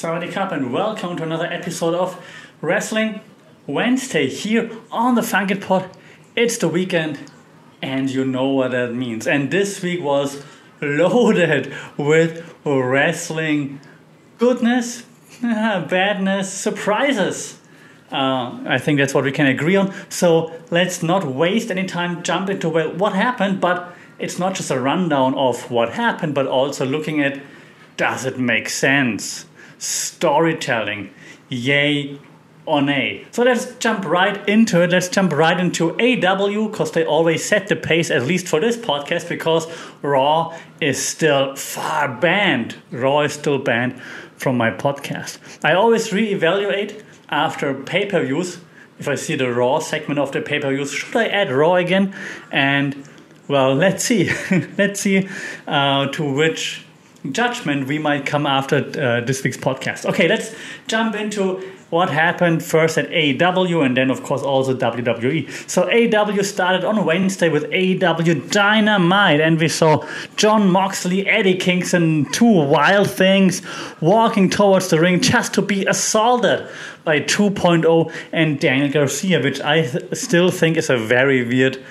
[0.00, 2.18] Sawadee Cup and welcome to another episode of
[2.62, 3.20] Wrestling
[3.66, 5.90] Wednesday here on the Funk It Pod.
[6.34, 7.18] It's the weekend
[7.82, 9.26] and you know what that means.
[9.26, 10.42] And this week was
[10.80, 13.78] loaded with wrestling
[14.38, 15.02] goodness,
[15.42, 17.58] badness, surprises.
[18.10, 19.92] Uh, I think that's what we can agree on.
[20.08, 24.70] So let's not waste any time, jump into well, what happened, but it's not just
[24.70, 27.42] a rundown of what happened, but also looking at
[27.98, 29.44] does it make sense?
[29.80, 31.10] Storytelling.
[31.48, 32.20] Yay
[32.66, 33.26] or nay.
[33.32, 34.90] So let's jump right into it.
[34.90, 38.76] Let's jump right into AW because they always set the pace, at least for this
[38.76, 39.66] podcast, because
[40.02, 42.76] Raw is still far banned.
[42.92, 44.00] Raw is still banned
[44.36, 45.38] from my podcast.
[45.64, 48.60] I always reevaluate after pay per views
[48.98, 50.92] if I see the Raw segment of the pay per views.
[50.92, 52.14] Should I add Raw again?
[52.52, 53.08] And
[53.48, 54.30] well, let's see.
[54.78, 55.28] let's see
[55.66, 56.84] uh, to which
[57.32, 60.06] judgment we might come after uh, this week's podcast.
[60.06, 60.54] Okay, let's
[60.86, 65.68] jump into what happened first at AEW and then, of course, also WWE.
[65.68, 72.30] So, AEW started on Wednesday with AEW Dynamite, and we saw Jon Moxley, Eddie Kingston,
[72.30, 73.60] two wild things
[74.00, 76.66] walking towards the ring just to be assaulted
[77.04, 81.82] by 2.0 and Daniel Garcia, which I th- still think is a very weird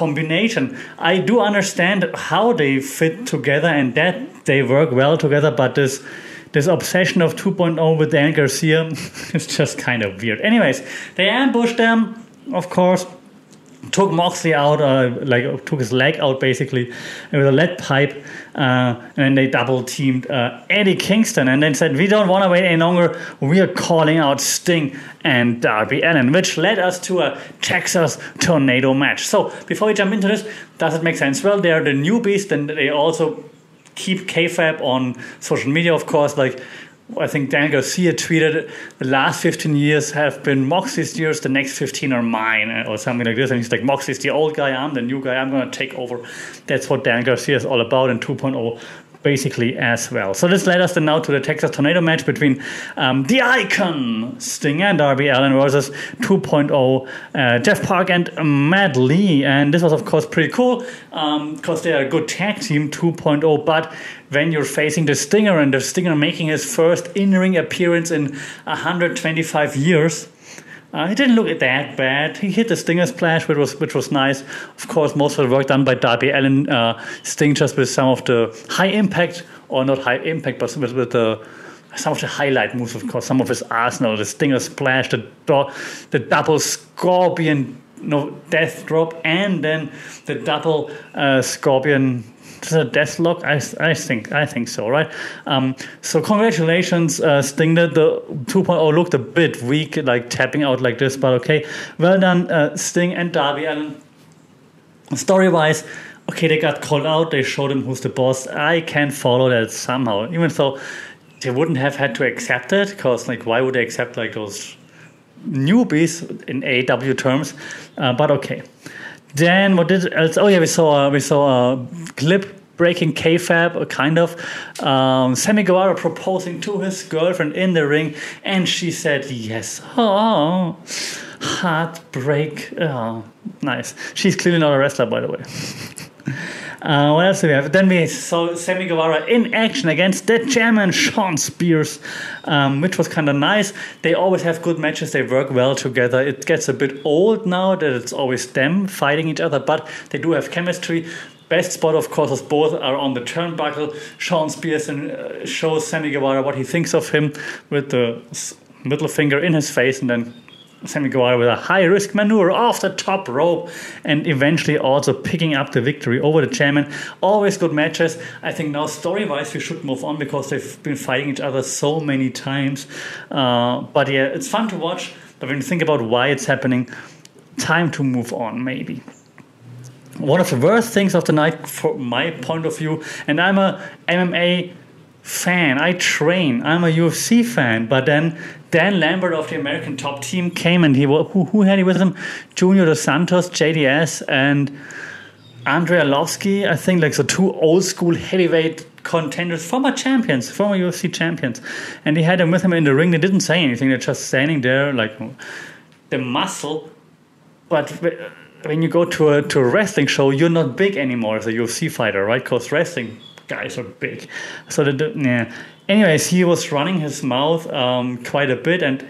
[0.00, 0.76] combination.
[0.98, 6.02] I do understand how they fit together and that they work well together, but this
[6.52, 8.84] this obsession of 2.0 with Dan Garcia
[9.34, 10.40] is just kind of weird.
[10.40, 10.82] Anyways,
[11.16, 13.06] they ambush them, of course
[13.90, 16.92] took Moxley out, uh, like took his leg out basically
[17.32, 21.74] with a lead pipe, uh, and then they double teamed uh, Eddie Kingston, and then
[21.74, 23.20] said, "We don't want to wait any longer.
[23.40, 28.94] We are calling out Sting and Darby Allin," which led us to a Texas Tornado
[28.94, 29.26] match.
[29.26, 30.46] So before we jump into this,
[30.78, 31.42] does it make sense?
[31.42, 33.44] Well, they are the newbies, and they also
[33.94, 36.60] keep kayfabe on social media, of course, like
[37.20, 41.78] I think Dan Garcia tweeted, the last 15 years have been Moxie's years, the next
[41.78, 43.50] 15 are mine, or something like this.
[43.50, 45.94] And he's like, Moxie's the old guy, I'm the new guy, I'm going to take
[45.94, 46.22] over.
[46.66, 48.80] That's what Dan Garcia is all about, in 2.0
[49.24, 50.34] basically as well.
[50.34, 52.62] So this led us then now to the Texas Tornado match between
[52.96, 55.90] um, the Icon Sting and Darby Allin versus
[56.20, 59.44] 2.0 uh, Jeff Parker and Matt Lee.
[59.44, 60.80] And this was of course pretty cool
[61.10, 63.64] because um, they are a good tag team 2.0.
[63.64, 63.92] But
[64.30, 69.76] when you're facing the Stinger and the Stinger making his first in-ring appearance in 125
[69.76, 70.28] years
[70.94, 72.36] uh, he didn't look that bad.
[72.36, 74.42] He hit the Stinger splash, which was which was nice.
[74.78, 78.08] Of course, most of the work done by Darby Allin Uh, Sting just with some
[78.08, 81.44] of the high impact, or not high impact, but with, with the
[81.96, 85.26] some of the highlight moves, of course, some of his arsenal, the Stinger splash, the
[86.10, 89.90] the double scorpion no death drop, and then
[90.26, 92.24] the double uh, scorpion
[92.72, 93.44] a Deathlock?
[93.44, 95.10] I, I think I think so, right?
[95.46, 97.74] Um, so congratulations, uh, Sting.
[97.74, 101.66] The, the 2.0 looked a bit weak, like tapping out like this, but okay,
[101.98, 104.00] well done, uh, Sting and Darby Allin.
[105.14, 105.84] Story wise,
[106.30, 107.30] okay, they got called out.
[107.30, 108.46] They showed him who's the boss.
[108.46, 110.80] I can follow that somehow, even though
[111.40, 114.76] they wouldn't have had to accept it, because like why would they accept like those
[115.48, 117.54] newbies in AW terms?
[117.96, 118.62] Uh, but okay.
[119.34, 120.36] Then what did else?
[120.36, 124.36] Oh yeah, we saw we saw a clip breaking kayfabe, kind of.
[124.82, 129.80] Um, Sammy Guevara proposing to his girlfriend in the ring, and she said yes.
[129.96, 130.76] Oh,
[131.40, 132.72] heartbreak.
[132.80, 133.24] Oh,
[133.62, 133.94] nice.
[134.14, 135.42] She's clearly not a wrestler, by the way.
[136.82, 137.72] Uh, what else do we have?
[137.72, 141.98] Then we saw Sammy Guevara in action against the Chairman Shawn Spears,
[142.44, 143.72] um, which was kind of nice.
[144.02, 145.12] They always have good matches.
[145.12, 146.20] They work well together.
[146.20, 150.18] It gets a bit old now that it's always them fighting each other, but they
[150.18, 151.08] do have chemistry.
[151.48, 153.96] Best spot, of course, is both are on the turnbuckle.
[154.18, 157.32] Shawn Spears and uh, shows Sammy Guevara what he thinks of him
[157.70, 158.20] with the
[158.84, 160.34] middle finger in his face, and then
[160.86, 163.70] Sammy Guevara with a high risk maneuver off the top rope
[164.04, 166.92] and eventually also picking up the victory over the chairman.
[167.20, 168.18] Always good matches.
[168.42, 171.62] I think now story wise we should move on because they've been fighting each other
[171.62, 172.86] so many times.
[173.30, 175.14] Uh, but yeah, it's fun to watch.
[175.38, 176.88] But when you think about why it's happening,
[177.56, 179.02] time to move on maybe.
[180.18, 183.58] One of the worst things of the night, from my point of view, and I'm
[183.58, 184.72] a MMA
[185.24, 185.78] fan.
[185.80, 186.62] I train.
[186.64, 187.86] I'm a UFC fan.
[187.86, 188.38] But then
[188.70, 191.96] Dan Lambert of the American Top Team came and he who, who had he with
[191.96, 192.14] him?
[192.54, 194.78] Junior Dos Santos, JDS, and
[195.64, 196.68] Andrei Arlovski.
[196.68, 201.62] I think like so two old school heavyweight contenders, former champions, former UFC champions,
[202.04, 203.10] and he had them with him in the ring.
[203.10, 203.88] They didn't say anything.
[203.88, 205.18] They're just standing there like
[206.10, 206.90] the muscle.
[207.70, 207.90] But
[208.62, 211.52] when you go to a to a wrestling show, you're not big anymore as a
[211.52, 212.44] UFC fighter, right?
[212.44, 214.28] Because wrestling guys are big.
[214.68, 215.52] So the, yeah.
[215.88, 219.06] Anyways, he was running his mouth um, quite a bit, and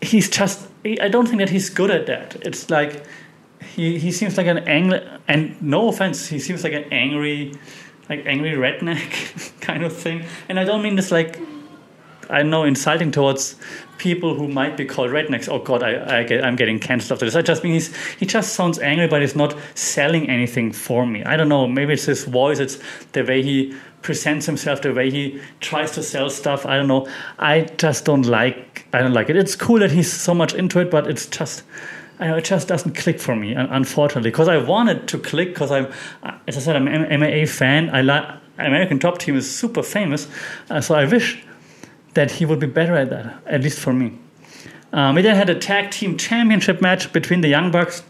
[0.00, 0.68] he's just.
[1.00, 2.36] I don't think that he's good at that.
[2.42, 3.04] It's like
[3.74, 7.54] he he seems like an angry, and no offense, he seems like an angry,
[8.08, 10.24] like angry redneck kind of thing.
[10.48, 11.38] And I don't mean this like
[12.30, 13.56] I know insulting towards
[13.98, 15.48] people who might be called rednecks.
[15.48, 17.36] Oh God, I, I get, I'm getting cancelled after this.
[17.36, 21.22] I just mean he's, he just sounds angry, but he's not selling anything for me.
[21.24, 21.66] I don't know.
[21.66, 22.58] Maybe it's his voice.
[22.58, 22.78] It's
[23.12, 26.66] the way he presents himself, the way he tries to sell stuff.
[26.66, 27.08] I don't know.
[27.38, 28.86] I just don't like.
[28.92, 29.36] I don't like it.
[29.36, 31.62] It's cool that he's so much into it, but it's just.
[32.20, 34.30] I know, it just doesn't click for me, unfortunately.
[34.30, 35.92] Because I wanted to click, because I'm,
[36.46, 37.90] as I said, I'm an MMA fan.
[37.90, 38.24] I like
[38.58, 40.28] American Top Team is super famous,
[40.70, 41.44] uh, so I wish
[42.14, 44.18] that he would be better at that, at least for me.
[44.92, 48.02] Um, we then had a tag team championship match between the Young Bucks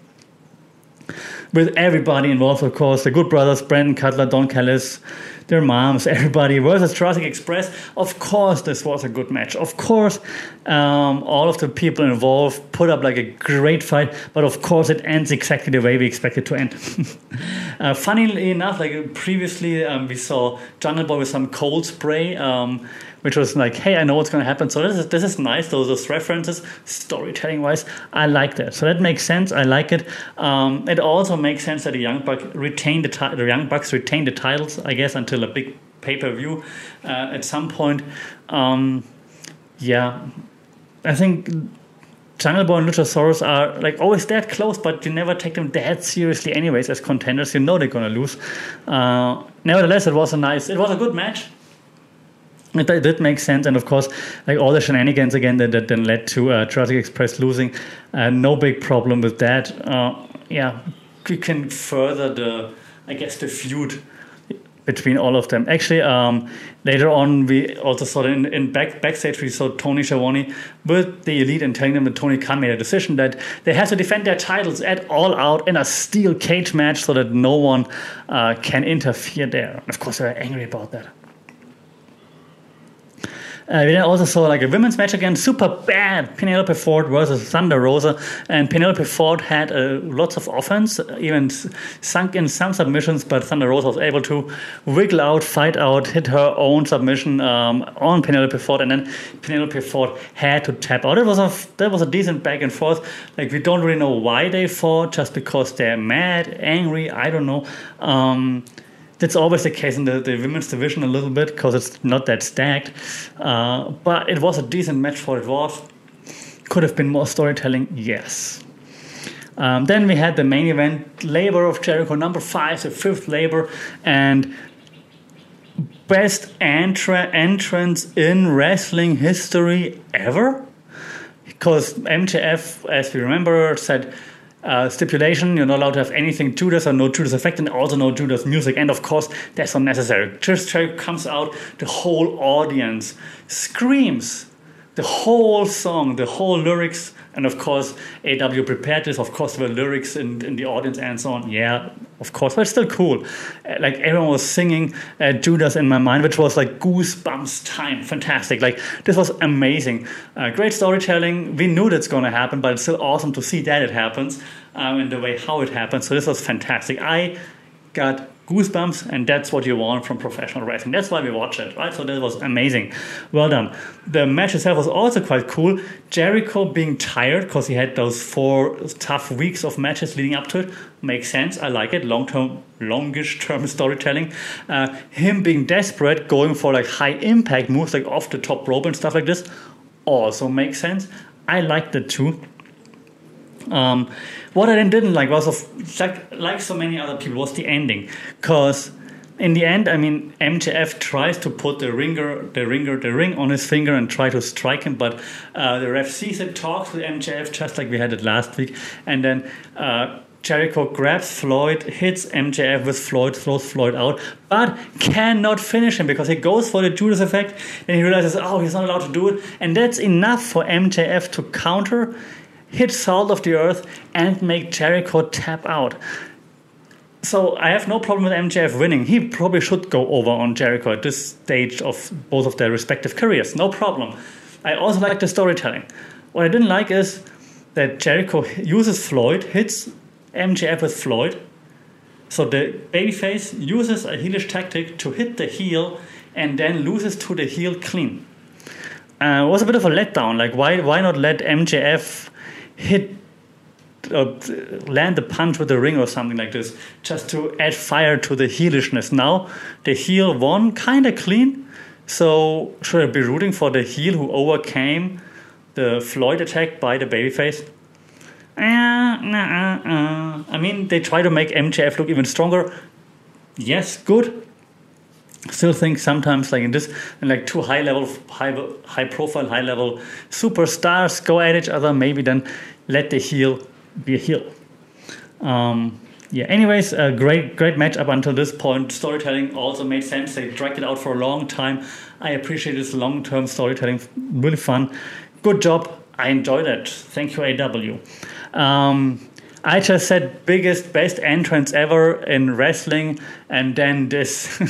[1.54, 5.00] with everybody involved, of course, the Good Brothers, Brandon Cutler, Don Callis,
[5.46, 7.74] their moms, everybody versus Jurassic Express.
[7.96, 9.56] Of course, this was a good match.
[9.56, 10.18] Of course,
[10.66, 14.90] um, all of the people involved put up like a great fight, but of course,
[14.90, 16.74] it ends exactly the way we expect it to end.
[17.80, 22.36] uh, funnily enough, like previously, um, we saw Jungle Boy with some cold spray.
[22.36, 22.88] Um,
[23.24, 24.68] which was like, hey, I know what's going to happen.
[24.68, 25.70] So this is this is nice.
[25.70, 28.74] Those those references, storytelling wise, I like that.
[28.74, 29.50] So that makes sense.
[29.50, 30.06] I like it.
[30.36, 33.94] Um, it also makes sense that the Young Bucks retain the ti- the Young Bucks
[33.94, 36.62] retain the titles, I guess, until a big pay per view
[37.02, 38.02] uh, at some point.
[38.50, 39.02] Um,
[39.78, 40.26] yeah,
[41.04, 41.50] I think.
[42.36, 46.02] Jungle Boy and Luchasaurus are like always that close, but you never take them that
[46.02, 46.90] seriously, anyways.
[46.90, 48.36] As contenders, you know they're gonna lose.
[48.88, 51.46] Uh, nevertheless, it was a nice, it was a good match
[52.74, 54.08] it, it did make sense, and of course,
[54.46, 57.74] like all the shenanigans again that, that then led to uh, Jurassic Express losing,
[58.12, 59.70] uh, no big problem with that.
[59.86, 60.80] Uh, yeah,
[61.28, 62.74] we can further the,
[63.06, 64.02] I guess, the feud
[64.84, 65.66] between all of them.
[65.68, 66.50] Actually, um,
[66.84, 70.52] later on, we also saw in, in back, backstage, we saw Tony Schiavone
[70.84, 73.88] with the Elite and telling them that Tony Khan made a decision that they have
[73.88, 77.56] to defend their titles at all out in a steel cage match so that no
[77.56, 77.86] one
[78.28, 79.78] uh, can interfere there.
[79.78, 81.06] And Of course, they're angry about that.
[83.66, 86.36] Uh, we then also saw like a women's match again, super bad.
[86.36, 88.20] Penelope Ford versus Thunder Rosa,
[88.50, 91.48] and Penelope Ford had uh, lots of offense, even
[92.02, 94.50] sunk in some submissions, but Thunder Rosa was able to
[94.84, 99.80] wiggle out, fight out, hit her own submission um, on Penelope Ford, and then Penelope
[99.80, 101.16] Ford had to tap out.
[101.16, 103.00] It was a that was a decent back and forth.
[103.38, 107.10] Like we don't really know why they fought, just because they're mad, angry.
[107.10, 107.66] I don't know.
[107.98, 108.64] Um,
[109.18, 112.26] that's always the case in the, the women's division a little bit because it's not
[112.26, 112.92] that stacked.
[113.38, 115.80] Uh, but it was a decent match for it was.
[116.68, 118.62] Could have been more storytelling, yes.
[119.56, 123.70] Um, then we had the main event, Labor of Jericho, number five, the fifth Labor,
[124.04, 124.54] and
[126.08, 130.66] best entra- entrance in wrestling history ever.
[131.44, 134.12] Because MJF, as we remember, said
[134.64, 135.56] uh, stipulation.
[135.56, 138.44] You're not allowed to have anything Judas or no Judas effect, and also no Judas
[138.46, 138.76] music.
[138.76, 140.36] And of course, that's unnecessary.
[140.38, 143.14] Chris Jericho comes out, the whole audience
[143.46, 144.46] screams
[144.94, 147.94] the whole song, the whole lyrics, and of course,
[148.24, 149.18] AW prepared this.
[149.18, 151.50] Of course, were lyrics in, in the audience and so on.
[151.50, 153.24] Yeah, of course, but it's still cool.
[153.68, 158.04] Uh, like everyone was singing uh, Judas in my mind, which was like goosebumps time.
[158.04, 158.62] Fantastic.
[158.62, 160.06] Like this was amazing.
[160.36, 161.56] Uh, great storytelling.
[161.56, 164.40] We knew that's going to happen, but it's still awesome to see that it happens
[164.76, 166.06] um, and the way how it happens.
[166.06, 167.00] So this was fantastic.
[167.00, 167.36] I
[167.94, 170.92] got goosebumps, and that's what you want from professional wrestling.
[170.92, 171.92] That's why we watch it, right?
[171.92, 172.92] So that was amazing.
[173.32, 173.74] Well done.
[174.06, 175.80] The match itself was also quite cool.
[176.10, 180.60] Jericho being tired because he had those four tough weeks of matches leading up to
[180.60, 181.58] it makes sense.
[181.58, 182.04] I like it.
[182.04, 184.32] Long term, longish term storytelling.
[184.68, 188.86] Uh, him being desperate, going for like high impact moves, like off the top rope
[188.86, 189.48] and stuff like this,
[190.04, 191.08] also makes sense.
[191.48, 192.40] I liked it too.
[193.70, 194.10] Um,
[194.52, 198.08] what I didn't like was of like like so many other people was the ending,
[198.40, 198.90] because
[199.38, 203.36] in the end, I mean, MJF tries to put the ringer, the ringer, the ring
[203.36, 205.20] on his finger and try to strike him, but
[205.54, 208.76] uh, the ref sees it, talks with MJF just like we had it last week,
[209.06, 209.50] and then.
[209.76, 216.06] Uh, Jericho grabs Floyd, hits MJF with Floyd, throws Floyd out, but cannot finish him
[216.06, 217.54] because he goes for the Judas effect
[217.88, 219.42] and he realizes, oh, he's not allowed to do it.
[219.58, 222.14] And that's enough for MJF to counter
[222.74, 225.94] hit Salt of the Earth, and make Jericho tap out.
[227.22, 229.06] So I have no problem with MJF winning.
[229.06, 233.16] He probably should go over on Jericho at this stage of both of their respective
[233.16, 233.56] careers.
[233.56, 234.18] No problem.
[234.64, 235.84] I also like the storytelling.
[236.32, 237.22] What I didn't like is
[237.74, 239.90] that Jericho uses Floyd, hits
[240.34, 241.40] MJF with Floyd,
[242.28, 246.00] So the babyface uses a heelish tactic to hit the heel
[246.34, 248.26] and then loses to the heel clean.
[249.20, 250.36] Uh, it was a bit of a letdown.
[250.36, 252.28] Like, why, why not let MJF
[252.76, 253.16] hit
[254.10, 254.38] uh,
[254.86, 258.36] land the punch with the ring or something like this, just to add fire to
[258.36, 259.12] the heelishness.
[259.12, 259.48] Now
[259.84, 261.68] the heel won kind of clean,
[262.06, 265.20] so should I be rooting for the heel who overcame
[265.74, 267.66] the Floyd attack by the babyface?
[268.56, 272.72] Uh, nah, uh, I mean, they try to make MJF look even stronger.
[273.56, 274.43] Yes, good.
[275.50, 280.00] Still think sometimes, like in this, like two high level, high, high profile, high level
[280.30, 281.92] superstars go at each other.
[281.92, 282.48] Maybe then
[282.88, 283.60] let the heel
[284.04, 284.42] be a heel.
[285.40, 286.46] Um, yeah.
[286.46, 288.90] Anyways, a great great match up until this point.
[288.90, 290.34] Storytelling also made sense.
[290.34, 291.84] They dragged it out for a long time.
[292.20, 294.00] I appreciate this long term storytelling.
[294.16, 294.96] Really fun.
[295.42, 295.92] Good job.
[296.18, 296.88] I enjoyed it.
[296.88, 298.58] Thank you, AW.
[298.58, 299.28] Um,
[299.64, 303.18] I just said biggest, best entrance ever in wrestling,
[303.48, 304.60] and then this.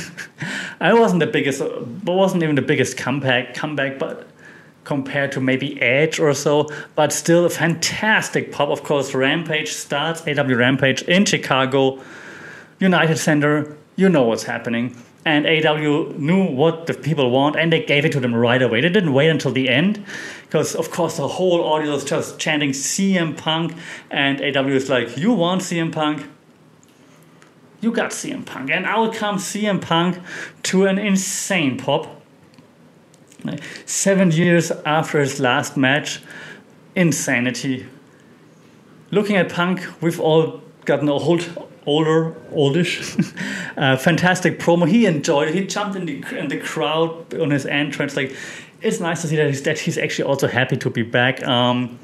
[0.81, 1.63] I wasn't the biggest,
[2.05, 4.29] wasn't even the biggest comeback, comeback, but
[4.85, 8.69] compared to maybe Edge or so, but still a fantastic pop.
[8.69, 12.01] Of course, Rampage starts, AW Rampage in Chicago,
[12.79, 14.97] United Center, you know what's happening.
[15.27, 18.83] And AW knew what the people want and they gave it to them right away.
[18.83, 20.05] They didn't wait until the end
[20.43, 23.75] because, of course, the whole audience was just chanting CM Punk.
[24.11, 26.27] And AW is like, You want CM Punk?
[27.81, 28.71] You got CM Punk.
[28.71, 30.19] And out comes CM Punk
[30.65, 32.23] to an insane pop
[33.85, 36.23] Seven years after his last match,
[36.97, 37.87] insanity.
[39.11, 43.17] Looking at Punk, we've all gotten old, older, oldish.
[43.77, 44.89] uh, fantastic promo.
[44.89, 45.55] He enjoyed it.
[45.55, 48.17] He jumped in the in the crowd on his entrance.
[48.17, 48.35] Like,
[48.81, 51.43] it's nice to see that he's, that he's actually also happy to be back.
[51.47, 51.99] Um,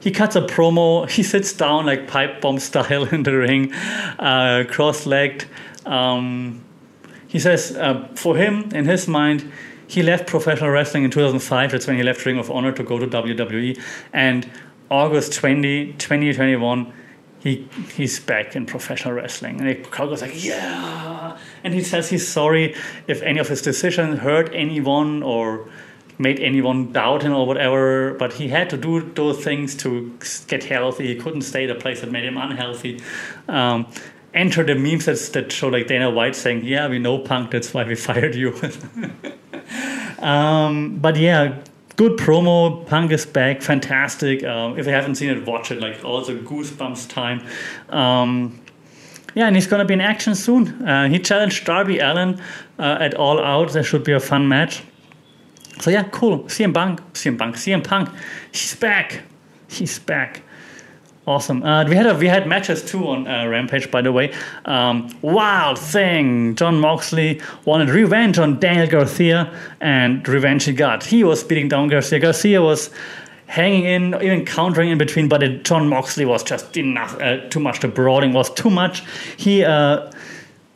[0.00, 1.08] he cuts a promo.
[1.16, 5.46] He sits down like pipe bomb style in the ring, uh, cross-legged.
[5.86, 6.62] Um,
[7.28, 9.50] he says, uh, for him, in his mind,
[9.86, 11.72] he left professional wrestling in 2005.
[11.72, 13.80] That's when he left Ring of Honor to go to WWE.
[14.12, 14.48] And
[14.90, 16.92] August 20, 2021,
[17.40, 19.60] he he's back in professional wrestling.
[19.60, 21.38] And the crowd goes like, yeah.
[21.64, 22.74] And he says he's sorry
[23.06, 25.68] if any of his decisions hurt anyone or
[26.18, 28.14] made anyone doubt him or whatever.
[28.14, 30.16] But he had to do those things to
[30.46, 31.06] get healthy.
[31.06, 33.00] He couldn't stay at a place that made him unhealthy.
[33.48, 33.86] Um,
[34.34, 37.50] enter the memes that, that show like Dana White saying, "Yeah, we know Punk.
[37.52, 38.54] That's why we fired you."
[40.20, 41.62] Um, but yeah,
[41.96, 42.86] good promo.
[42.86, 44.44] Punk is back, fantastic.
[44.44, 45.80] Um, if you haven't seen it, watch it.
[45.80, 47.46] Like also goosebumps time.
[47.88, 48.60] Um,
[49.34, 50.86] yeah, and he's gonna be in action soon.
[50.86, 52.40] Uh, he challenged Darby Allin
[52.78, 53.72] uh, at All Out.
[53.72, 54.82] There should be a fun match.
[55.80, 56.40] So yeah, cool.
[56.44, 58.08] CM Punk, CM Punk, CM Punk.
[58.52, 59.22] He's back.
[59.68, 60.42] He's back.
[61.26, 61.62] Awesome.
[61.62, 64.32] Uh, we had a, we had matches too on uh, Rampage, by the way.
[64.64, 66.56] Um, wild thing.
[66.56, 71.04] Jon Moxley wanted revenge on Daniel Garcia, and revenge he got.
[71.04, 72.18] He was beating down Garcia.
[72.20, 72.90] Garcia was
[73.46, 77.20] hanging in, even countering in between, but it, Jon Moxley was just enough.
[77.20, 77.80] Uh, too much.
[77.80, 79.02] The brawling was too much.
[79.36, 80.10] He uh,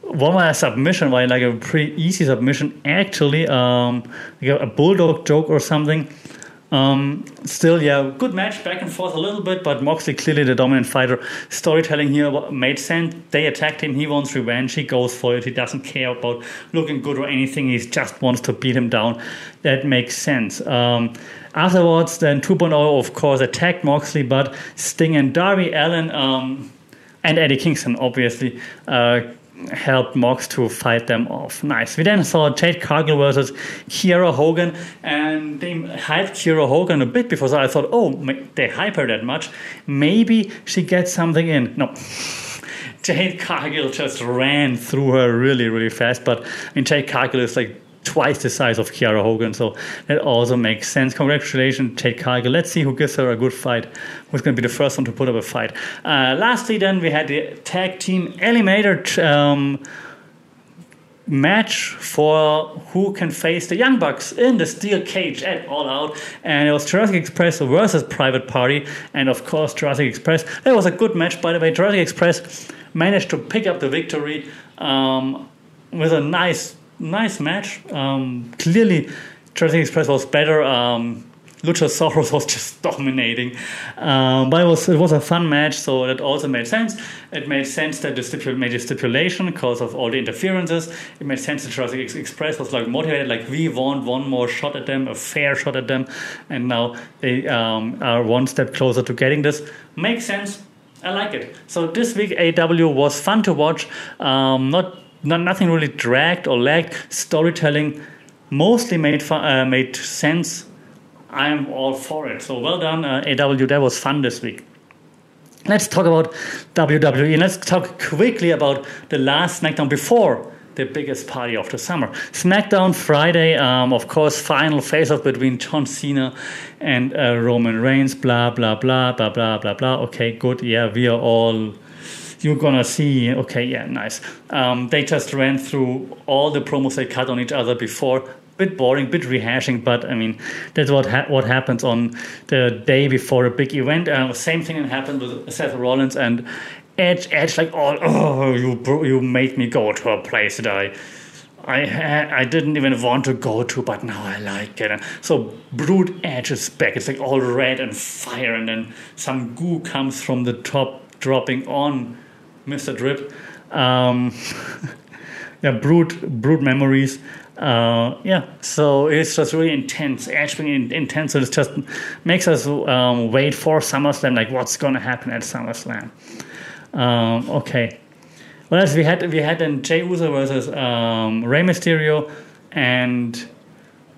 [0.02, 4.02] won a submission, by like a pretty easy submission, actually, um,
[4.42, 6.06] like a bulldog choke or something.
[6.74, 10.56] Um, still, yeah, good match, back and forth a little bit, but Moxley clearly the
[10.56, 11.22] dominant fighter.
[11.48, 13.14] Storytelling here made sense.
[13.30, 13.94] They attacked him.
[13.94, 14.74] He wants revenge.
[14.74, 15.44] He goes for it.
[15.44, 17.68] He doesn't care about looking good or anything.
[17.68, 19.22] He just wants to beat him down.
[19.62, 20.60] That makes sense.
[20.66, 21.12] Um,
[21.54, 26.72] afterwards, then 2.0, of course, attacked Moxley, but Sting and Darby Allin um,
[27.22, 29.20] and Eddie Kingston, obviously, uh,
[29.72, 31.62] helped Mox to fight them off.
[31.62, 31.96] Nice.
[31.96, 33.52] We then saw Jade Cargill versus
[33.88, 38.12] Kiera Hogan, and they hyped Kiera Hogan a bit before, so I thought, oh,
[38.56, 39.50] they hype her that much.
[39.86, 41.74] Maybe she gets something in.
[41.76, 41.94] No.
[43.02, 46.24] Jade Cargill just ran through her really, really fast.
[46.24, 50.18] But I mean, Jade Cargill is like twice the size of Kiera Hogan, so that
[50.18, 51.14] also makes sense.
[51.14, 52.52] Congratulations, Jade Cargill.
[52.52, 53.86] Let's see who gives her a good fight.
[54.30, 55.72] Who's going to be the first one to put up a fight?
[56.04, 59.24] Uh, lastly, then we had the tag team eliminator.
[59.24, 59.82] Um,
[61.26, 66.22] match for who can face the Young Bucks in the steel cage at All Out,
[66.42, 70.44] and it was Jurassic Express versus Private Party, and of course Jurassic Express.
[70.64, 71.70] That was a good match, by the way.
[71.70, 75.48] Jurassic Express managed to pick up the victory um,
[75.92, 77.80] with a nice nice match.
[77.92, 79.08] Um, clearly,
[79.54, 80.62] Jurassic Express was better.
[80.62, 81.24] Um,
[81.64, 83.56] Luchasaurus was just dominating,
[83.96, 86.94] um, but it was it was a fun match, so that also made sense.
[87.32, 90.92] It made sense that the stipul- made a stipulation because of all the interferences.
[91.20, 94.76] It made sense that Jurassic Express was like motivated, like we want one more shot
[94.76, 96.06] at them, a fair shot at them,
[96.50, 99.62] and now they um, are one step closer to getting this.
[99.96, 100.62] Makes sense.
[101.02, 101.54] I like it.
[101.66, 103.86] So this week AW was fun to watch.
[104.20, 106.94] Um, not, not nothing really dragged or lagged.
[107.08, 108.00] Storytelling
[108.50, 110.66] mostly made uh, made sense.
[111.30, 112.42] I'm all for it.
[112.42, 113.66] So well done, uh, AW.
[113.66, 114.64] That was fun this week.
[115.66, 116.32] Let's talk about
[116.74, 117.38] WWE.
[117.38, 122.08] Let's talk quickly about the last SmackDown before the biggest party of the summer.
[122.32, 126.34] SmackDown Friday, um, of course, final face off between John Cena
[126.80, 129.96] and uh, Roman Reigns, blah, blah, blah, blah, blah, blah, blah.
[130.02, 130.62] Okay, good.
[130.62, 131.74] Yeah, we are all.
[132.44, 134.20] You're gonna see, okay, yeah, nice.
[134.50, 138.28] Um, they just ran through all the promos they cut on each other before.
[138.58, 140.38] Bit boring, bit rehashing, but I mean,
[140.74, 142.16] that's what ha- what happens on
[142.48, 144.08] the day before a big event.
[144.08, 146.46] Uh, same thing happened with Seth Rollins and
[146.98, 150.92] Edge, Edge, like, oh, oh you you made me go to a place that I,
[151.64, 155.02] I I didn't even want to go to, but now I like it.
[155.22, 156.94] So Brood Edge is back.
[156.94, 161.66] It's like all red and fire, and then some goo comes from the top, dropping
[161.66, 162.18] on
[162.66, 162.96] Mr.
[162.96, 163.32] Drip.
[163.70, 164.34] Um,
[165.62, 167.18] yeah, brute, Brood memories.
[167.56, 170.26] Uh, yeah, so it's just really intense.
[170.26, 171.70] Being intense, it just
[172.24, 174.34] makes us um, wait for SummerSlam.
[174.34, 176.10] Like, what's gonna happen at SummerSlam?
[176.92, 177.98] Um, okay.
[178.68, 179.30] What else we had?
[179.30, 182.30] We had then Jey Uso versus um, Rey Mysterio,
[182.72, 183.48] and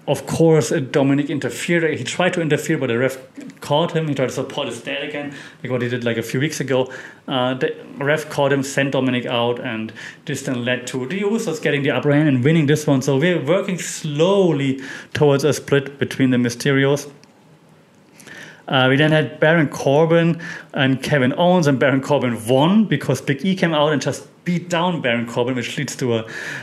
[0.08, 1.98] of course uh, Dominic interfered.
[1.98, 3.18] He tried to interfere, but the ref
[3.60, 4.08] caught him.
[4.08, 6.60] He tried to support his dad again, like what he did like a few weeks
[6.60, 6.92] ago.
[7.26, 9.92] Uh, the ref caught him, sent Dominic out, and
[10.25, 13.02] this then led to the Usos getting the upper hand and winning this one.
[13.02, 14.80] So we're working slowly
[15.12, 17.10] towards a split between the Mysterios.
[18.68, 20.40] Uh, we then had Baron Corbin
[20.75, 24.68] and Kevin Owens, and Baron Corbin won because Big E came out and just beat
[24.68, 26.18] down Baron Corbin, which leads to a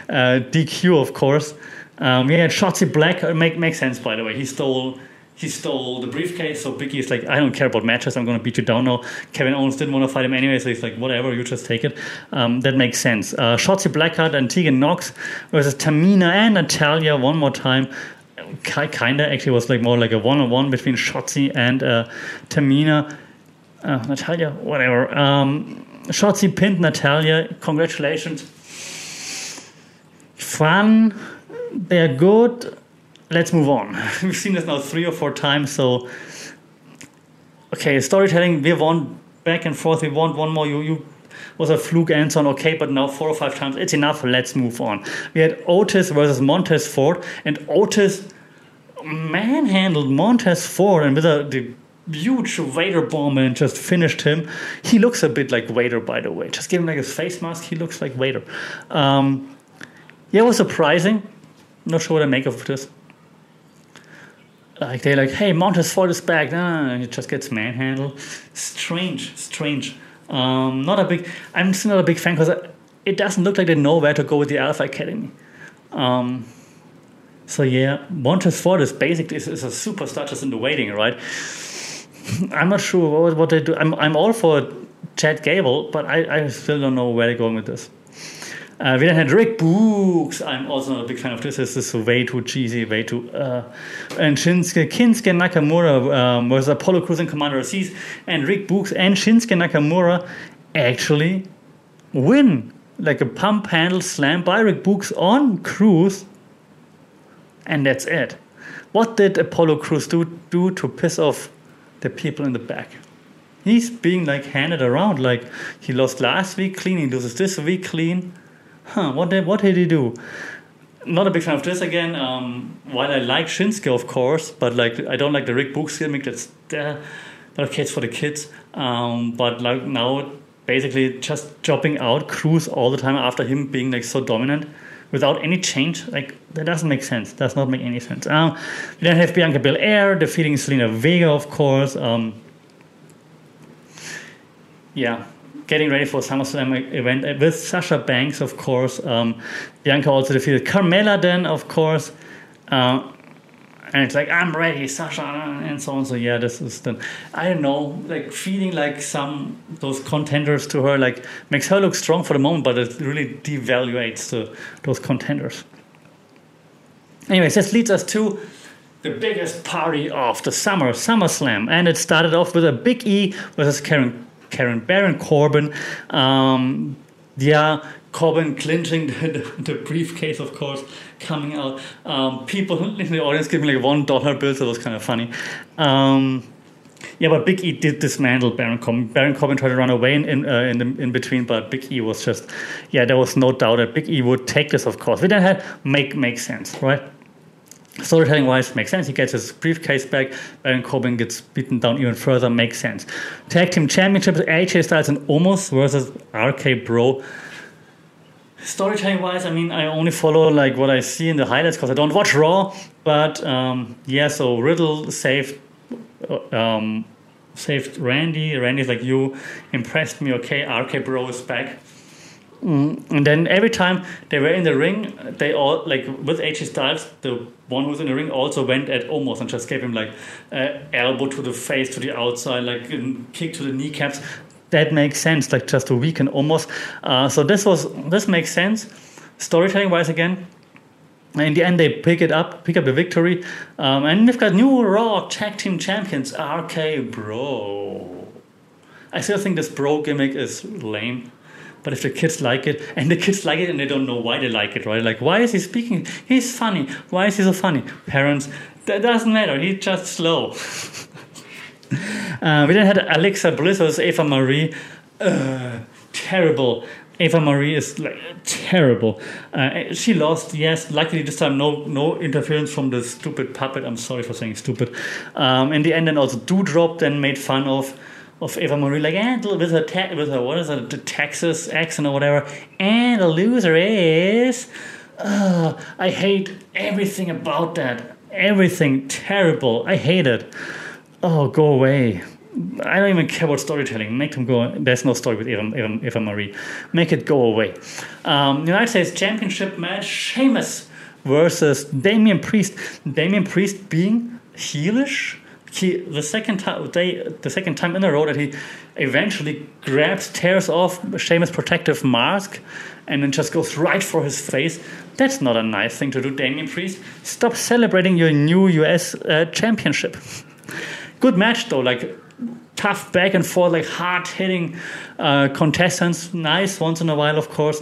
[0.10, 1.54] uh, DQ, of course.
[2.00, 3.24] Um, had Shotzi Black.
[3.24, 4.36] Uh, make makes sense, by the way.
[4.36, 5.00] He stole
[5.36, 8.16] he stole the briefcase, so Big E's like, I don't care about matches.
[8.16, 9.02] I'm going to beat you down now.
[9.34, 11.84] Kevin Owens didn't want to fight him anyway, so he's like, whatever, you just take
[11.84, 11.98] it.
[12.32, 13.34] Um, that makes sense.
[13.34, 15.12] Uh, Shotzi Blackheart and Tegan Knox
[15.50, 17.92] versus Tamina and Natalya one more time
[18.64, 22.08] kinda actually was like more like a one-on-one between Shotzi and uh,
[22.50, 23.18] Tamina.
[23.84, 25.14] Uh, Natalya, whatever.
[25.18, 27.54] Um, Shotzi pinned Natalya.
[27.60, 28.44] Congratulations.
[30.36, 31.14] Fun.
[31.74, 32.78] They're good.
[33.32, 33.94] Let's move on.
[34.24, 35.72] We've seen this now three or four times.
[35.72, 36.10] So,
[37.74, 38.62] okay, storytelling.
[38.62, 40.02] We want back and forth.
[40.02, 40.68] We want one more.
[40.68, 41.06] You you
[41.58, 44.24] was a fluke answer on okay, but now four or five times it's enough.
[44.24, 45.04] Let's move on.
[45.34, 48.28] We had Otis versus Montez Ford, and Otis
[49.04, 51.74] manhandled Montez Ford and with a the
[52.12, 54.50] huge Vader bomb and just finished him.
[54.84, 56.50] He looks a bit like Vader, by the way.
[56.50, 58.44] Just give him like his face mask, he looks like Vader.
[58.90, 59.56] Um,
[60.32, 61.22] yeah, it was surprising.
[61.86, 62.90] Not sure what I make of this.
[64.80, 66.52] Like they're like, hey, Montez Ford is back.
[66.52, 68.20] Nah, it just gets manhandled.
[68.54, 69.96] Strange, strange.
[70.30, 71.30] Um, not a big.
[71.54, 72.50] I'm still not a big fan because
[73.06, 75.32] it doesn't look like they know where to go with the Alpha Academy.
[75.92, 76.46] Um,
[77.46, 81.18] so yeah, Montez Ford is basically is, is a superstar just in the waiting, right?
[82.52, 83.76] I'm not sure what, what they do.
[83.76, 84.72] I'm I'm all for
[85.16, 87.90] Chad Gable, but I, I still don't know where they're going with this.
[88.84, 90.46] Uh, we then had Rick Boogs.
[90.46, 91.56] I'm also not a big fan of this.
[91.56, 93.32] This is way too cheesy, way too.
[93.32, 93.64] Uh,
[94.20, 97.96] and Shinsuke, Kinsuke Nakamura um, was Apollo Crews and Commander Azeez,
[98.28, 100.28] and Rick Boogs and Shinsuke Nakamura
[100.76, 101.48] actually
[102.12, 106.26] win like a pump handle slam by Rick Boogs on Crews
[107.66, 108.36] and that's it.
[108.92, 111.50] What did Apollo Crews do, do to piss off
[112.02, 112.90] the people in the back?
[113.64, 115.46] He's being like handed around like
[115.80, 118.34] he lost last week clean, he loses this week clean.
[118.86, 120.14] Huh, what did, what did he do?
[121.06, 122.16] Not a big fan of this again.
[122.16, 126.00] Um, while I like Shinsuke, of course, but like I don't like the Rick Boogs
[126.00, 126.24] gimmick.
[126.24, 127.02] That's uh,
[127.60, 128.50] okay, it's for the kids.
[128.74, 130.32] Um, but like now,
[130.66, 134.68] basically just chopping out Crews all the time after him being like so dominant
[135.12, 136.08] without any change.
[136.08, 137.34] Like that doesn't make sense.
[137.34, 138.28] Does not make any sense.
[138.28, 138.54] Um,
[139.00, 141.96] we then have Bianca Belair defeating Zelina Vega, of course.
[141.96, 142.34] Um,
[144.94, 145.26] yeah,
[145.68, 149.04] getting ready for SummerSlam event with Sasha Banks, of course.
[149.06, 149.42] Um,
[149.84, 152.12] Bianca also defeated Carmella, then, of course.
[152.70, 153.12] Uh,
[153.94, 156.06] and it's like I'm ready, Sasha, and so on.
[156.06, 157.00] So yeah, this is the
[157.34, 161.94] I don't know, like feeling like some those contenders to her like makes her look
[161.94, 165.64] strong for the moment, but it really devaluates the, those contenders.
[167.30, 168.40] Anyways, this leads us to
[169.04, 173.32] the biggest party of the summer, SummerSlam, and it started off with a Big E
[173.56, 175.74] versus Karen Karen Baron Corbin.
[176.12, 176.96] Um,
[177.38, 180.84] yeah, Corbin clinching the, the, the, briefcase, of course,
[181.20, 181.82] coming out.
[182.06, 184.60] Um, people in the audience giving like one dollar bills.
[184.60, 185.32] That was kind of funny.
[185.78, 186.44] Um,
[187.20, 189.08] Yeah, but Big E did dismantle Baron Corbin.
[189.08, 191.92] Baron Corbin tried to run away in in, uh, in, the, in between, but Big
[191.92, 192.50] E was just,
[192.92, 195.22] yeah, there was no doubt that Big E would take this, of course.
[195.22, 197.02] We then had make make sense, right?
[198.02, 199.06] Storytelling wise, makes sense.
[199.06, 200.34] He gets his briefcase back.
[200.64, 203.06] Baron Corbin gets beaten down even further, makes sense.
[203.50, 207.24] Tag Team Championships, AJ Styles and Omos versus RK Bro.
[208.64, 211.92] Storytelling wise, I mean, I only follow like what I see in the highlights because
[211.92, 212.76] I don't watch Raw.
[213.04, 215.60] But um, yeah, so Riddle saved
[216.28, 217.06] uh, um,
[217.54, 218.56] saved Randy.
[218.56, 219.38] Randy's like, you
[219.72, 220.34] impressed me.
[220.34, 221.78] Okay, RK Bro is back.
[222.64, 223.12] Mm.
[223.12, 227.12] And then every time they were in the ring, they all like with AJ Styles,
[227.22, 230.12] the one who's in the ring also went at Omos and just gave him like
[230.52, 232.90] uh, elbow to the face to the outside, like
[233.34, 234.22] kick to the kneecaps.
[234.70, 236.68] That makes sense, like just to weaken Omos.
[237.04, 238.88] Uh, so this was this makes sense,
[239.40, 240.48] storytelling wise again.
[241.36, 243.44] In the end, they pick it up, pick up the victory,
[243.78, 248.28] um, and we've got new Raw Tag Team Champions, RK Bro.
[249.12, 251.32] I still think this bro gimmick is lame.
[251.84, 254.16] But if the kids like it, and the kids like it and they don't know
[254.16, 255.04] why they like it, right?
[255.04, 256.08] Like, why is he speaking?
[256.26, 256.88] He's funny.
[257.10, 257.84] Why is he so funny?
[258.08, 258.50] Parents,
[258.86, 259.60] that doesn't matter.
[259.60, 260.52] He's just slow.
[262.42, 264.74] uh, we then had Alexa Bliss versus Eva Marie.
[265.20, 265.80] Uh,
[266.14, 266.86] terrible.
[267.20, 269.22] Eva Marie is like terrible.
[269.54, 270.92] Uh, she lost, yes.
[270.92, 273.86] Luckily this time, no no interference from the stupid puppet.
[273.86, 274.96] I'm sorry for saying stupid.
[275.36, 277.98] Um, in the end, then also Doudrop then made fun of
[278.42, 281.70] of Eva Marie, like, and with her, te- with her, what is it, the Texas
[281.70, 282.48] accent or whatever,
[282.80, 284.68] and the loser is,
[285.18, 288.18] uh, I hate everything about that.
[288.32, 289.86] Everything terrible.
[289.88, 290.52] I hate it.
[291.22, 292.24] Oh, go away.
[292.84, 294.18] I don't even care about storytelling.
[294.18, 294.74] Make them go.
[294.78, 296.54] There's no story with Eva, Eva, Eva Marie.
[296.92, 297.76] Make it go away.
[298.26, 300.88] Um, United States Championship match: Sheamus
[301.26, 302.76] versus Damian Priest.
[303.12, 305.38] Damian Priest being heelish
[305.78, 308.54] he the second time they the second time in a row that he
[308.96, 312.60] eventually grabs tears off Sheamus' protective mask
[313.08, 314.80] and then just goes right for his face.
[315.18, 317.00] That's not a nice thing to do, Damian Priest.
[317.24, 320.16] Stop celebrating your new US uh, championship.
[321.20, 322.18] Good match though, like
[322.76, 324.78] tough back and forth, like hard hitting
[325.20, 326.34] uh, contestants.
[326.34, 327.82] Nice once in a while, of course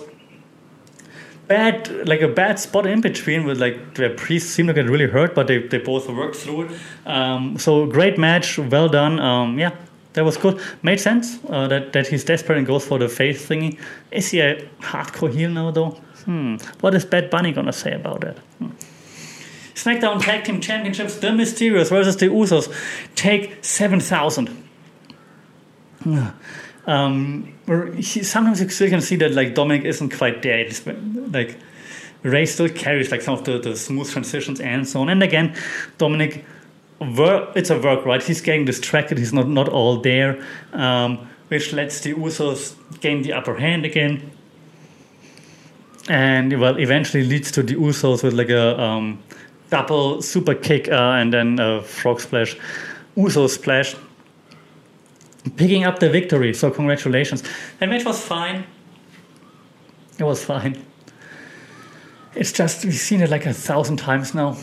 [1.51, 5.07] bad like a bad spot in between with like the priests seem to get really
[5.07, 6.71] hurt, but they, they both worked through it.
[7.05, 9.19] Um, so great match, well done.
[9.19, 9.71] Um, yeah,
[10.13, 10.61] that was good.
[10.81, 13.77] Made sense uh, that that he's desperate and goes for the face thingy.
[14.11, 15.91] Is he a hardcore heel now though?
[16.25, 16.55] Hmm.
[16.79, 18.37] What is Bad Bunny gonna say about that?
[18.59, 18.71] Hmm.
[19.75, 22.67] SmackDown Tag Team Championships: The Mysterios versus the Usos
[23.15, 24.47] take seven thousand.
[26.87, 27.53] Um,
[27.95, 30.59] he, sometimes you still can see that like Dominic isn't quite there.
[30.59, 31.57] It's, like
[32.23, 35.09] Rey still carries like some of the, the smooth transitions and so on.
[35.09, 35.55] And again,
[35.97, 36.45] Dominic,
[36.99, 38.21] work, it's a work, right?
[38.21, 39.17] He's getting distracted.
[39.17, 44.31] He's not not all there, um, which lets the Usos gain the upper hand again.
[46.09, 49.21] And well, eventually leads to the Usos with like a um,
[49.69, 52.55] double super kick uh, and then a frog splash,
[53.15, 53.95] Uso splash
[55.55, 56.53] picking up the victory.
[56.53, 57.43] So congratulations.
[57.79, 58.65] That match was fine.
[60.19, 60.83] It was fine.
[62.35, 64.57] It's just we've seen it like a thousand times now.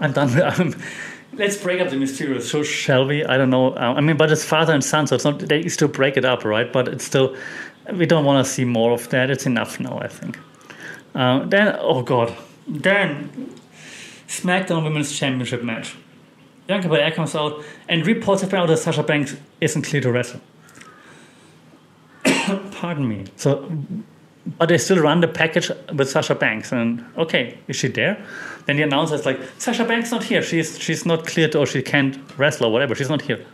[0.00, 0.38] I'm done with.
[0.60, 0.74] Um,
[1.32, 2.42] let's break up the Mysterios.
[2.42, 3.24] So shall we?
[3.24, 3.76] I don't know.
[3.76, 5.40] Um, I mean, but it's father and son, so it's not.
[5.40, 6.72] They still break it up, right?
[6.72, 7.36] But it's still.
[7.92, 9.30] We don't want to see more of that.
[9.30, 10.38] It's enough now, I think.
[11.14, 13.54] Uh, then, oh god, then
[14.28, 15.96] SmackDown Women's Championship match.
[16.68, 20.40] Bianca Belair comes out and reports been out that Sasha Banks isn't clear to wrestle.
[22.72, 23.24] Pardon me.
[23.36, 23.72] So,
[24.58, 28.22] but they still run the package with Sasha Banks, and okay, is she there?
[28.66, 30.42] Then the announcer is like, Sasha Banks not here.
[30.42, 32.94] She's she's not cleared or she can't wrestle or whatever.
[32.94, 33.46] She's not here.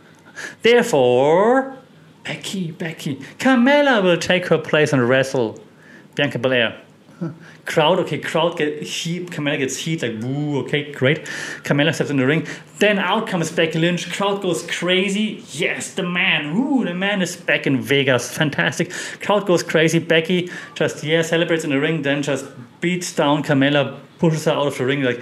[0.61, 1.77] Therefore,
[2.25, 5.57] Becky, Becky, Carmella will take her place and wrestle
[6.15, 6.81] Bianca Belair
[7.65, 11.25] crowd, okay, crowd get heat, Carmella gets heat, like boo, okay, great.
[11.63, 12.47] Carmella steps in the ring.
[12.79, 14.11] Then out comes Becky Lynch.
[14.11, 15.43] Crowd goes crazy.
[15.51, 16.55] Yes, the man.
[16.55, 18.35] Ooh, the man is back in Vegas.
[18.37, 18.91] Fantastic.
[19.21, 19.99] Crowd goes crazy.
[19.99, 22.45] Becky just yeah celebrates in the ring, then just
[22.81, 25.21] beats down Carmella, pushes her out of the ring like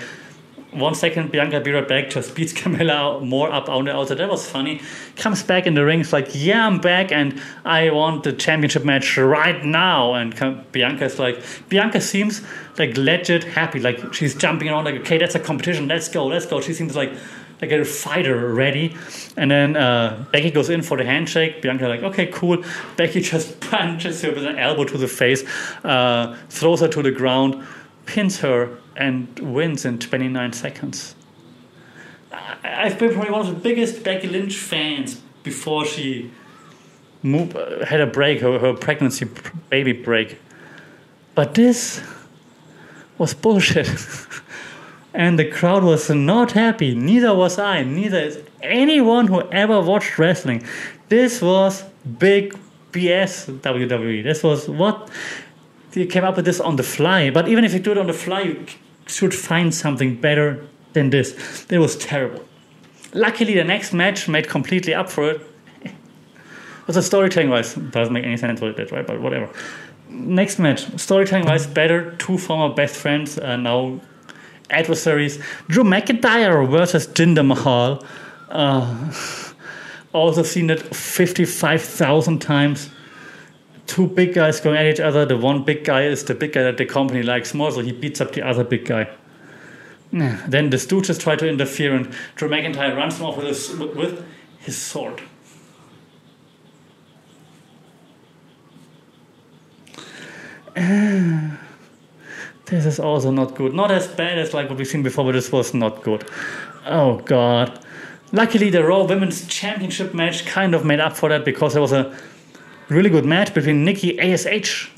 [0.75, 4.17] one second, Bianca be right back, just beats Carmella more up on the outside.
[4.17, 4.81] That was funny.
[5.15, 8.83] Comes back in the ring, it's like, yeah, I'm back and I want the championship
[8.83, 10.13] match right now.
[10.13, 10.33] And
[10.71, 12.41] Bianca is like, Bianca seems
[12.77, 13.79] like legit happy.
[13.79, 15.87] Like she's jumping around, like, okay, that's a competition.
[15.87, 16.61] Let's go, let's go.
[16.61, 17.13] She seems like
[17.61, 18.95] like a fighter ready.
[19.37, 21.61] And then uh, Becky goes in for the handshake.
[21.61, 22.63] Bianca like, okay, cool.
[22.97, 25.43] Becky just punches her with an elbow to the face,
[25.83, 27.65] uh, throws her to the ground,
[28.05, 31.15] pins her and wins in 29 seconds.
[32.63, 36.31] I've been probably one of the biggest Becky Lynch fans before she
[37.21, 39.27] moved, had a break, her, her pregnancy
[39.69, 40.39] baby break.
[41.35, 42.01] But this
[43.17, 43.89] was bullshit.
[45.13, 46.95] and the crowd was not happy.
[46.95, 47.83] Neither was I.
[47.83, 50.63] Neither is anyone who ever watched wrestling.
[51.09, 51.83] This was
[52.19, 52.57] big
[52.91, 54.23] BS WWE.
[54.23, 55.09] This was what
[55.93, 57.29] you came up with this on the fly.
[57.29, 58.65] But even if you do it on the fly, you
[59.07, 61.65] should find something better than this.
[61.65, 62.45] That was terrible.
[63.13, 65.41] Luckily, the next match made completely up for it.
[66.85, 69.07] The storytelling wise doesn't make any sense what it did, right?
[69.07, 69.49] But whatever.
[70.09, 72.11] Next match, storytelling wise, better.
[72.17, 74.01] Two former best friends are now
[74.69, 75.39] adversaries.
[75.69, 78.03] Drew McIntyre versus Jinder Mahal.
[78.49, 79.13] Uh,
[80.13, 82.89] also seen it 55,000 times.
[83.85, 85.25] Two big guys going at each other.
[85.25, 87.91] The one big guy is the big guy that the company likes more, so he
[87.91, 89.09] beats up the other big guy.
[90.13, 94.23] Then the Stooges try to interfere, and Drew McIntyre runs him off with his, with
[94.59, 95.23] his sword.
[100.75, 101.51] this
[102.85, 103.73] is also not good.
[103.73, 106.29] Not as bad as like what we've seen before, but this was not good.
[106.85, 107.83] Oh god.
[108.31, 111.91] Luckily, the Raw Women's Championship match kind of made up for that because there was
[111.91, 112.15] a
[112.93, 114.91] really good match between Nikki Ash.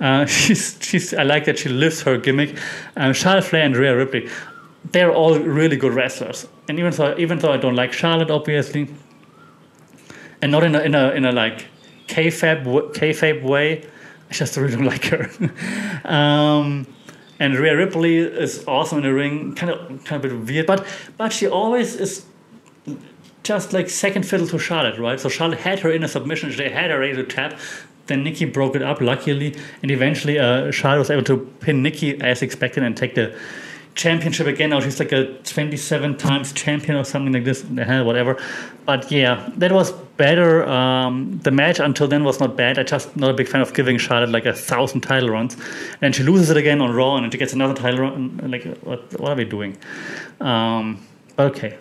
[0.00, 2.56] Uh, she's, she's, I like that she lives her gimmick.
[2.96, 4.28] Um, Charlotte Flair and Rhea Ripley,
[4.92, 6.46] they're all really good wrestlers.
[6.68, 8.88] And even though, even though I don't like Charlotte, obviously,
[10.42, 11.66] and not in a, in a, in a like
[12.06, 13.86] kayfabe, kayfabe way,
[14.30, 15.30] I just really don't like her.
[16.04, 16.86] um,
[17.40, 20.66] and Rhea Ripley is awesome in the ring, kind of kind of a bit weird,
[20.66, 22.24] but but she always is
[23.44, 25.20] just like second fiddle to Charlotte, right?
[25.20, 27.58] So Charlotte had her in a submission, she had her ready to tap.
[28.06, 32.20] Then Nikki broke it up, luckily, and eventually uh, Charlotte was able to pin Nikki
[32.20, 33.34] as expected and take the
[33.94, 34.70] championship again.
[34.70, 37.62] Now she's like a 27 times champion or something like this.
[37.62, 38.42] Whatever.
[38.84, 40.64] But yeah, that was better.
[40.68, 42.78] Um, the match until then was not bad.
[42.78, 45.56] I just not a big fan of giving Charlotte like a thousand title runs,
[46.02, 48.38] and she loses it again on Raw, and she gets another title run.
[48.50, 49.78] Like, what, what are we doing?
[50.40, 51.06] Um,
[51.38, 51.78] okay.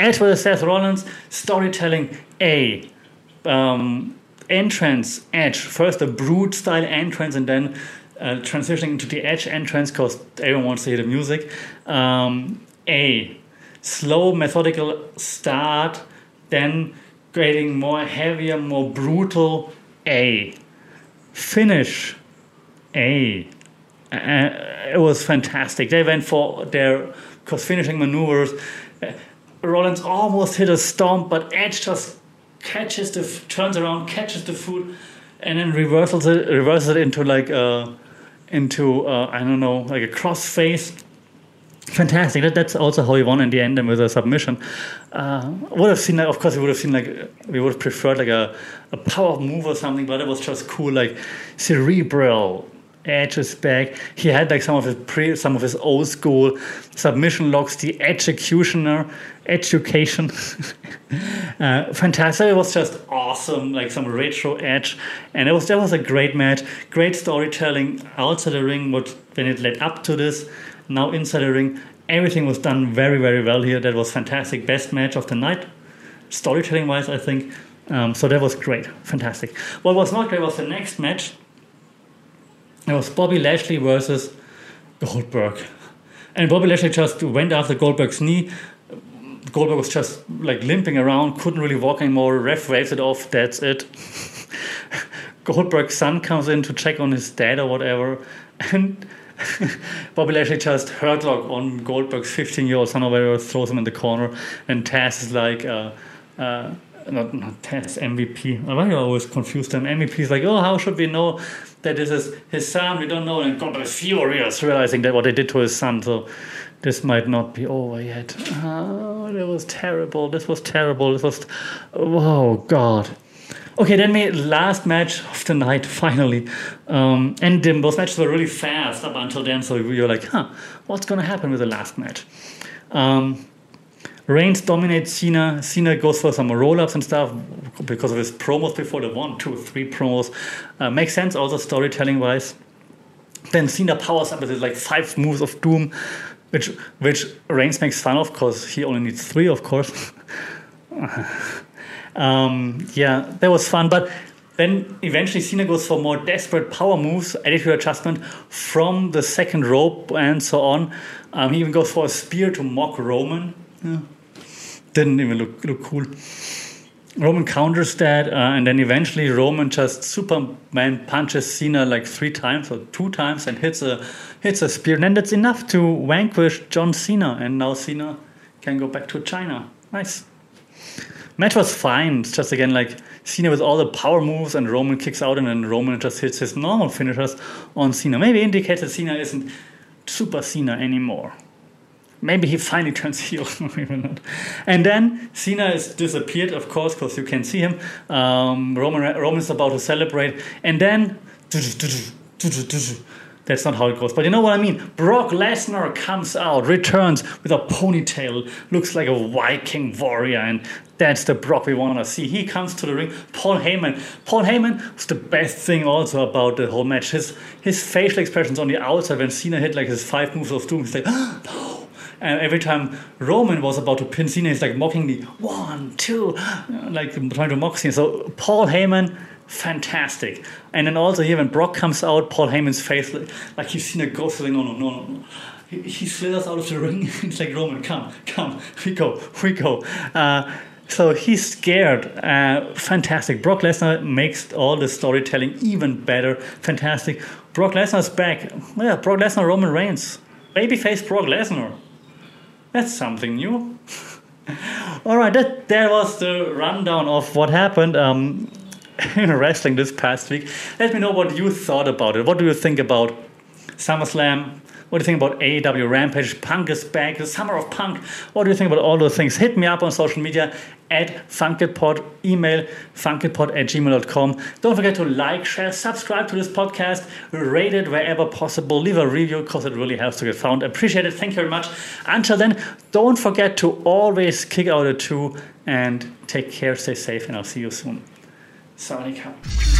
[0.00, 2.90] Edge versus Seth Rollins, storytelling A.
[3.44, 5.58] Um, entrance, Edge.
[5.58, 7.78] First a Brood style entrance and then
[8.18, 11.52] uh, transitioning into the Edge entrance because everyone wants to hear the music.
[11.86, 13.36] Um, a.
[13.82, 16.02] Slow, methodical start,
[16.50, 16.94] then
[17.32, 19.72] getting more heavier, more brutal.
[20.06, 20.54] A.
[21.32, 22.16] Finish.
[22.94, 23.46] A.
[24.12, 24.16] Uh,
[24.92, 25.90] it was fantastic.
[25.90, 28.52] They went for their because finishing maneuvers.
[29.62, 32.18] Uh, Rollins almost hit a stomp, but Edge just
[32.60, 34.94] catches the turns around, catches the foot,
[35.40, 37.96] and then reverses it, reverses it into like a
[38.48, 40.92] into uh, I don't know like a cross face.
[41.86, 42.42] Fantastic.
[42.42, 44.62] That, that's also how he won in the end and with a submission.
[45.10, 47.80] Uh, would have seen, like, of course, we would have seen like we would have
[47.80, 48.54] preferred like a,
[48.92, 51.16] a power move or something, but it was just cool, like
[51.56, 52.68] cerebral
[53.10, 53.94] Edge is back.
[54.14, 56.56] He had like some of his pre, some of his old school
[56.94, 59.10] submission locks, the executioner,
[59.46, 60.30] Edgecution.
[61.60, 62.46] uh, fantastic!
[62.46, 64.96] It was just awesome, like some retro Edge,
[65.34, 68.92] and it was that was a great match, great storytelling outside the ring.
[68.92, 70.48] What when it led up to this,
[70.88, 73.80] now inside the ring, everything was done very very well here.
[73.80, 75.66] That was fantastic, best match of the night,
[76.28, 77.52] storytelling wise, I think.
[77.88, 79.58] Um, so that was great, fantastic.
[79.82, 81.32] What was not great was the next match
[82.86, 84.32] it was Bobby Lashley versus
[85.00, 85.58] Goldberg.
[86.34, 88.50] And Bobby Lashley just went after Goldberg's knee.
[89.52, 92.38] Goldberg was just like limping around, couldn't really walk anymore.
[92.38, 93.86] Ref waves it off, that's it.
[95.44, 98.24] Goldberg's son comes in to check on his dad or whatever.
[98.72, 99.06] And
[100.14, 103.78] Bobby Lashley just Hurt Lock on Goldberg's 15 year old son or whatever, throws him
[103.78, 104.36] in the corner.
[104.68, 105.92] And Taz is like, uh,
[106.38, 106.74] uh,
[107.10, 108.68] not, not Taz, MVP.
[108.68, 109.84] I always confuse them?
[109.84, 111.40] MVP is like, oh, how should we know
[111.82, 112.98] that this is his son?
[112.98, 113.40] We don't know.
[113.40, 116.02] And God is furious, realizing that what they did to his son.
[116.02, 116.28] So
[116.82, 118.34] this might not be over yet.
[118.62, 120.28] Oh, that was terrible.
[120.28, 121.12] This was terrible.
[121.12, 121.46] This was,
[121.92, 123.08] oh, God.
[123.78, 126.46] Okay, then we last match of the night finally,
[126.88, 129.62] um, and um, those matches were really fast up until then.
[129.62, 130.50] So you're like, huh,
[130.86, 132.26] what's gonna happen with the last match?
[132.90, 133.46] Um,
[134.30, 135.60] Reigns dominates Cena.
[135.60, 137.32] Cena goes for some roll ups and stuff
[137.84, 140.32] because of his promos before the one, two, three promos.
[140.78, 142.54] Uh, makes sense also storytelling wise.
[143.50, 145.92] Then Cena powers up with his like five moves of doom,
[146.50, 146.68] which
[147.00, 150.12] which Reigns makes fun of because he only needs three, of course.
[152.14, 154.12] um, yeah, that was fun, but
[154.56, 160.12] Then eventually Cena goes for more desperate power moves, attitude adjustment from the second rope
[160.12, 160.92] and so on.
[161.32, 163.54] Um, he even goes for a spear to mock Roman.
[163.82, 164.00] Yeah.
[164.92, 166.04] Didn't even look, look cool.
[167.16, 172.70] Roman counters that, uh, and then eventually Roman just Superman punches Cena like three times
[172.70, 174.04] or two times and hits a
[174.40, 178.16] hits a spear, and then that's enough to vanquish John Cena, and now Cena
[178.60, 179.68] can go back to China.
[179.92, 180.24] Nice.
[181.36, 182.20] Match was fine.
[182.20, 185.48] It's just again like Cena with all the power moves, and Roman kicks out, and
[185.48, 187.34] then Roman just hits his normal finishers
[187.76, 188.18] on Cena.
[188.18, 189.50] Maybe indicates that Cena isn't
[190.06, 191.32] Super Cena anymore.
[192.22, 193.46] Maybe he finally turns heel.
[194.66, 197.78] and then Cena is disappeared, of course, because you can see him.
[198.08, 201.18] Um, Roman Roman is about to celebrate, and then
[201.50, 202.12] that's
[203.64, 204.12] not how it goes.
[204.12, 204.92] But you know what I mean?
[204.96, 210.66] Brock Lesnar comes out, returns with a ponytail, looks like a Viking warrior, and
[210.98, 212.28] that's the Brock we want to see.
[212.28, 213.12] He comes to the ring.
[213.32, 214.00] Paul Heyman.
[214.26, 217.12] Paul Heyman was the best thing also about the whole match.
[217.12, 220.66] His his facial expressions on the outside when Cena hit like his five moves of
[220.66, 220.84] doom.
[220.84, 221.79] He's like, no.
[222.20, 226.36] And every time Roman was about to pin Cena, he's like mockingly, one, two,
[226.90, 227.92] like trying to mock Cena.
[227.92, 230.44] So Paul Heyman, fantastic.
[230.72, 233.14] And then also here when Brock comes out, Paul Heyman's face,
[233.56, 235.24] like you've seen a ghost, like, no, no, no, no.
[235.68, 237.02] He, he slithers out of the ring.
[237.06, 239.82] He's like, Roman, come, come, we go, we go.
[240.14, 240.52] Uh,
[240.88, 242.06] so he's scared.
[242.18, 243.42] Uh, fantastic.
[243.42, 246.34] Brock Lesnar makes all the storytelling even better.
[246.34, 247.22] Fantastic.
[247.52, 248.50] Brock Lesnar's back.
[248.76, 250.18] Yeah, Brock Lesnar, Roman Reigns.
[250.54, 251.76] Babyface Brock Lesnar.
[252.72, 253.78] That's something new.
[255.04, 258.50] All right, that that was the rundown of what happened um,
[259.16, 260.48] in wrestling this past week.
[260.78, 262.26] Let me know what you thought about it.
[262.26, 263.12] What do you think about
[263.76, 264.60] SummerSlam?
[264.90, 266.40] What do you think about AEW Rampage?
[266.40, 267.98] Punk is back, the summer of punk.
[268.32, 269.36] What do you think about all those things?
[269.36, 270.52] Hit me up on social media
[270.90, 274.42] at funkitpod, email funkitpod at gmail.com.
[274.60, 279.06] Don't forget to like, share, subscribe to this podcast, rate it wherever possible, leave a
[279.06, 280.64] review because it really helps to get found.
[280.64, 281.14] Appreciate it.
[281.14, 281.68] Thank you very much.
[282.06, 287.28] Until then, don't forget to always kick out a two and take care, stay safe,
[287.28, 288.02] and I'll see you soon.
[288.76, 289.79] Sawadee